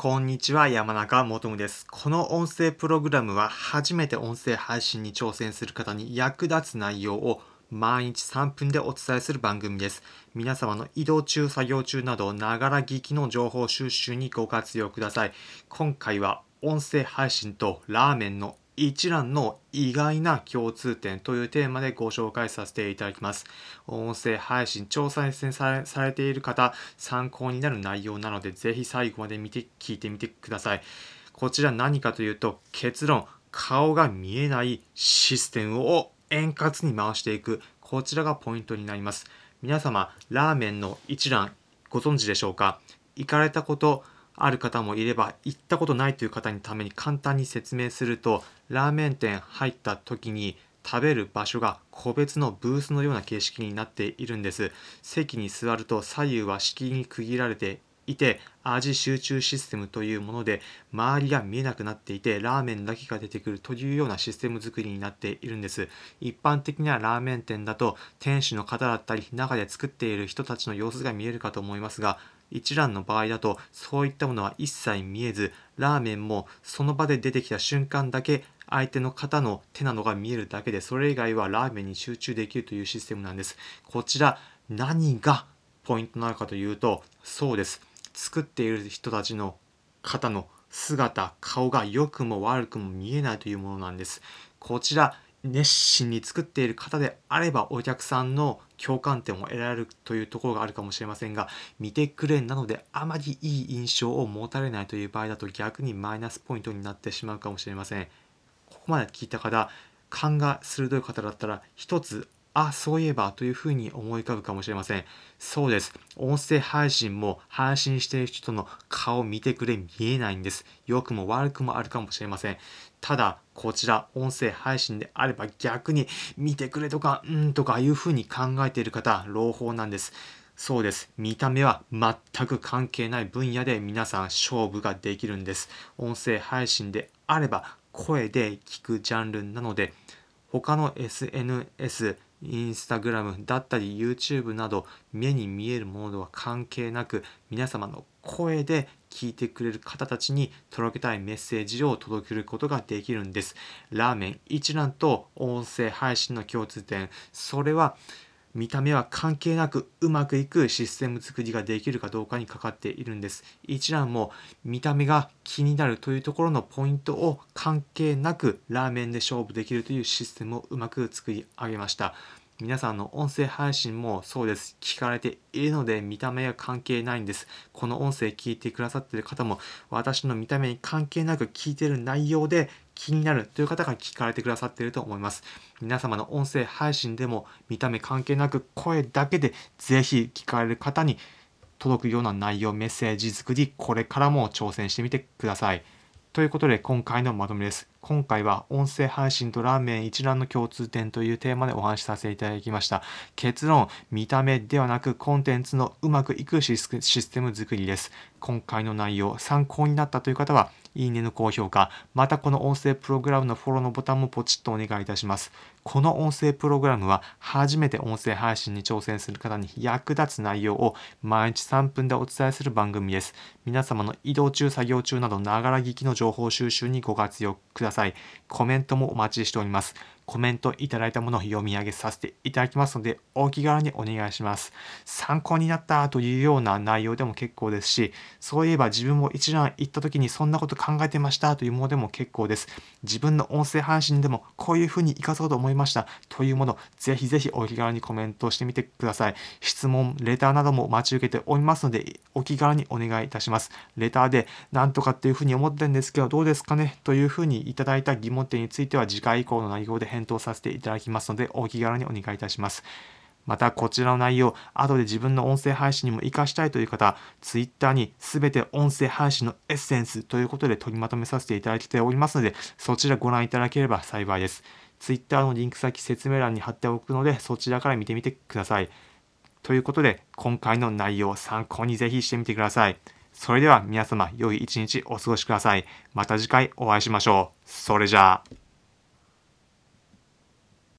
[0.00, 1.84] こんにちは、山中もとむです。
[1.90, 10.04] この音声プログラムは初めて音声配信に挑戦する方に役立つ内容を毎日3分でお伝えする番組です。
[10.36, 15.32] 皆様の移動中、作業中など、ながら聞きの情報収集にご活用ください。
[15.68, 23.44] 今回は音声配信とラーメンの一覧の意外な共通点というテーマでご紹介させていただきます。
[23.88, 30.82] 音声配信調査戦されている方、参考になる内容なので、ぜひ最後まで見て、聞いてみてください。
[31.32, 37.60] こちら何かというと、結論、顔が見えないシステムを円滑に回していく。
[37.80, 39.26] こちらがポイントになります。
[39.60, 41.52] 皆様、ラーメンの一覧
[41.90, 42.78] ご存知でしょうか？
[43.16, 44.04] 行かれたこと
[44.38, 54.72] ある方もいれば、行ったことないという方にために簡単に説明すると、ラーメン店入った時に食べる場所が個別のブースのような形式になっているんです。
[55.02, 60.60] 席に座ると左右は敷居に区切られていて味集中システムというもので
[60.92, 65.88] 周りが見えなくなっていてラーメンだけが出てくるというようなシステム作りになっているんです。
[66.20, 72.18] 一般的なラーメン店だと店主の方だったり中で作っている人たちの様子が見えるかと思いますが
[72.50, 83.56] 一覧の場合だとそういったものは一切見えずラーメンもその場で出てきた瞬間だけ相手の方の手などが見えるだけでそれ以外はラーメンに集中できるというシステムなんです。
[83.84, 85.46] こちら何が
[85.84, 87.87] ポイントなのかというとそうです。
[88.18, 89.54] 作っている人たちの
[90.02, 94.20] 方の姿顔が良くも悪くも見えないというものなんです。
[94.58, 108.08] こちら熱心に作っている方であればお客さんの共感点を得られるというところがあるかもしれませんが見てくれなのであまりいい印象を持たれないという場合だと逆にマイナスポイントになってしまうかもしれません。
[108.66, 109.70] ここまで聞いた方
[110.10, 115.04] 勘が鋭い方だったら一つあ、そういえばというふうに思い浮かぶかもしれません。
[115.38, 115.92] そうです。
[116.16, 120.64] 音声配信も配信している人の顔見てくれ見えないんです。
[120.86, 122.58] 良くも悪くもあるかもしれません。
[123.00, 130.12] ただ、こちら音声配信であれば逆に見てくれとか、うんとかいうふうに考えている方、朗報なんです。
[130.56, 131.10] そうです。
[131.16, 132.14] 見た目は全
[132.48, 135.68] く関係ない分野で皆さん勝負ができるんです。
[135.96, 139.92] 音声配信であれば声で聞くジャンルなので、
[140.50, 153.56] 他の SNS、インスタグラムだったり YouTube など目に見えるものとは関係なく皆様の声で聞いてくれる方たちに届けたいメッセージを届けることができるんです。
[153.90, 157.96] ラーメン一覧と音声配信の共通点、それは
[158.54, 163.44] 見た目は関係なくうまくいくシステム作りができるかどうかにかかっているんです。
[163.62, 164.32] 一覧も
[164.64, 172.14] 見た目が気になるというところのポイントを関係なくラーメンで勝負できるというシステムをうまく作り上げました。
[172.60, 174.76] 皆さんの音声配信もそうです。
[174.80, 177.46] 聞かれているので見た目は関係ないんです。
[177.72, 179.60] この音声聞いてくださっている方も
[179.90, 185.44] 私の見た目に関係なく聞いている内容で気になるという方が聞かれてくださっていると思います。
[185.80, 191.16] 皆様の音声配信でも見た目関係なく声だけでぜひ聞かれる方に
[191.78, 195.84] 届くような内容、メッセージ作り、これからも挑戦してみてください。
[196.32, 197.88] ということで今回のまとめです。
[198.08, 203.02] 今回は音声配信とラーメン一覧の共通点というテーマでお話しさせていただきました。
[203.36, 206.88] 結論、見た目ではなくコンテンツのうまくいくシス
[207.30, 208.10] テム作りです。
[208.40, 215.52] 今回の内容、参考になったという方は、いいねの高評価、またこの音声プログラムのフォローのボタンもポチッとお願いいたします。
[215.82, 223.34] この音声プログラムは初めて音声配信に挑戦する方に役立つ内容を毎日3分でお伝えする番組です。
[223.66, 227.97] 皆様の移動中、作業中などながら聞きの情報収集にご活用ください。
[228.48, 229.94] コメントもお待ちしております。
[230.28, 234.74] コメントいただいたものを読み上げさせていただきますので、お気軽にお願いします。
[235.06, 242.68] 参考になったというような内容でも結構ですし、そういえば自分も一覧行った時にそんなこと考えてましたというものでも結構です。
[243.02, 249.34] 自分の音声配信でもこういうふうに活かそうと思いましたというもの、ぜひぜひお気軽にコメントしてみてください。
[249.62, 253.70] 質問、レターなども待ち受けておりますので、お気軽にお願いいたします。
[253.96, 256.98] レターでなんとかっていうふうに思ってるんですけど、どうですかね？
[257.02, 262.82] というふうにいただいた疑問点については次回以降の内容で返答させていただきますので、お気軽にお願いいたします。
[263.46, 274.62] また、こちらの内容、後で自分の音声配信にも活かしたいという方、Twitter に全て音声配信のエッセンスということで取りまとめさせていただいておりますので、そちらご覧いただければ幸いです。
[274.98, 278.90] Twitter のリンク先説明欄に貼っておくので、そちらから見てみてください。
[279.62, 282.98] ということで、今回の内容を参考にぜひしてみてください。
[283.32, 285.86] それでは皆様、良い一日お過ごしください。
[286.12, 287.62] また次回お会いしましょう。
[287.64, 288.67] それじゃあ。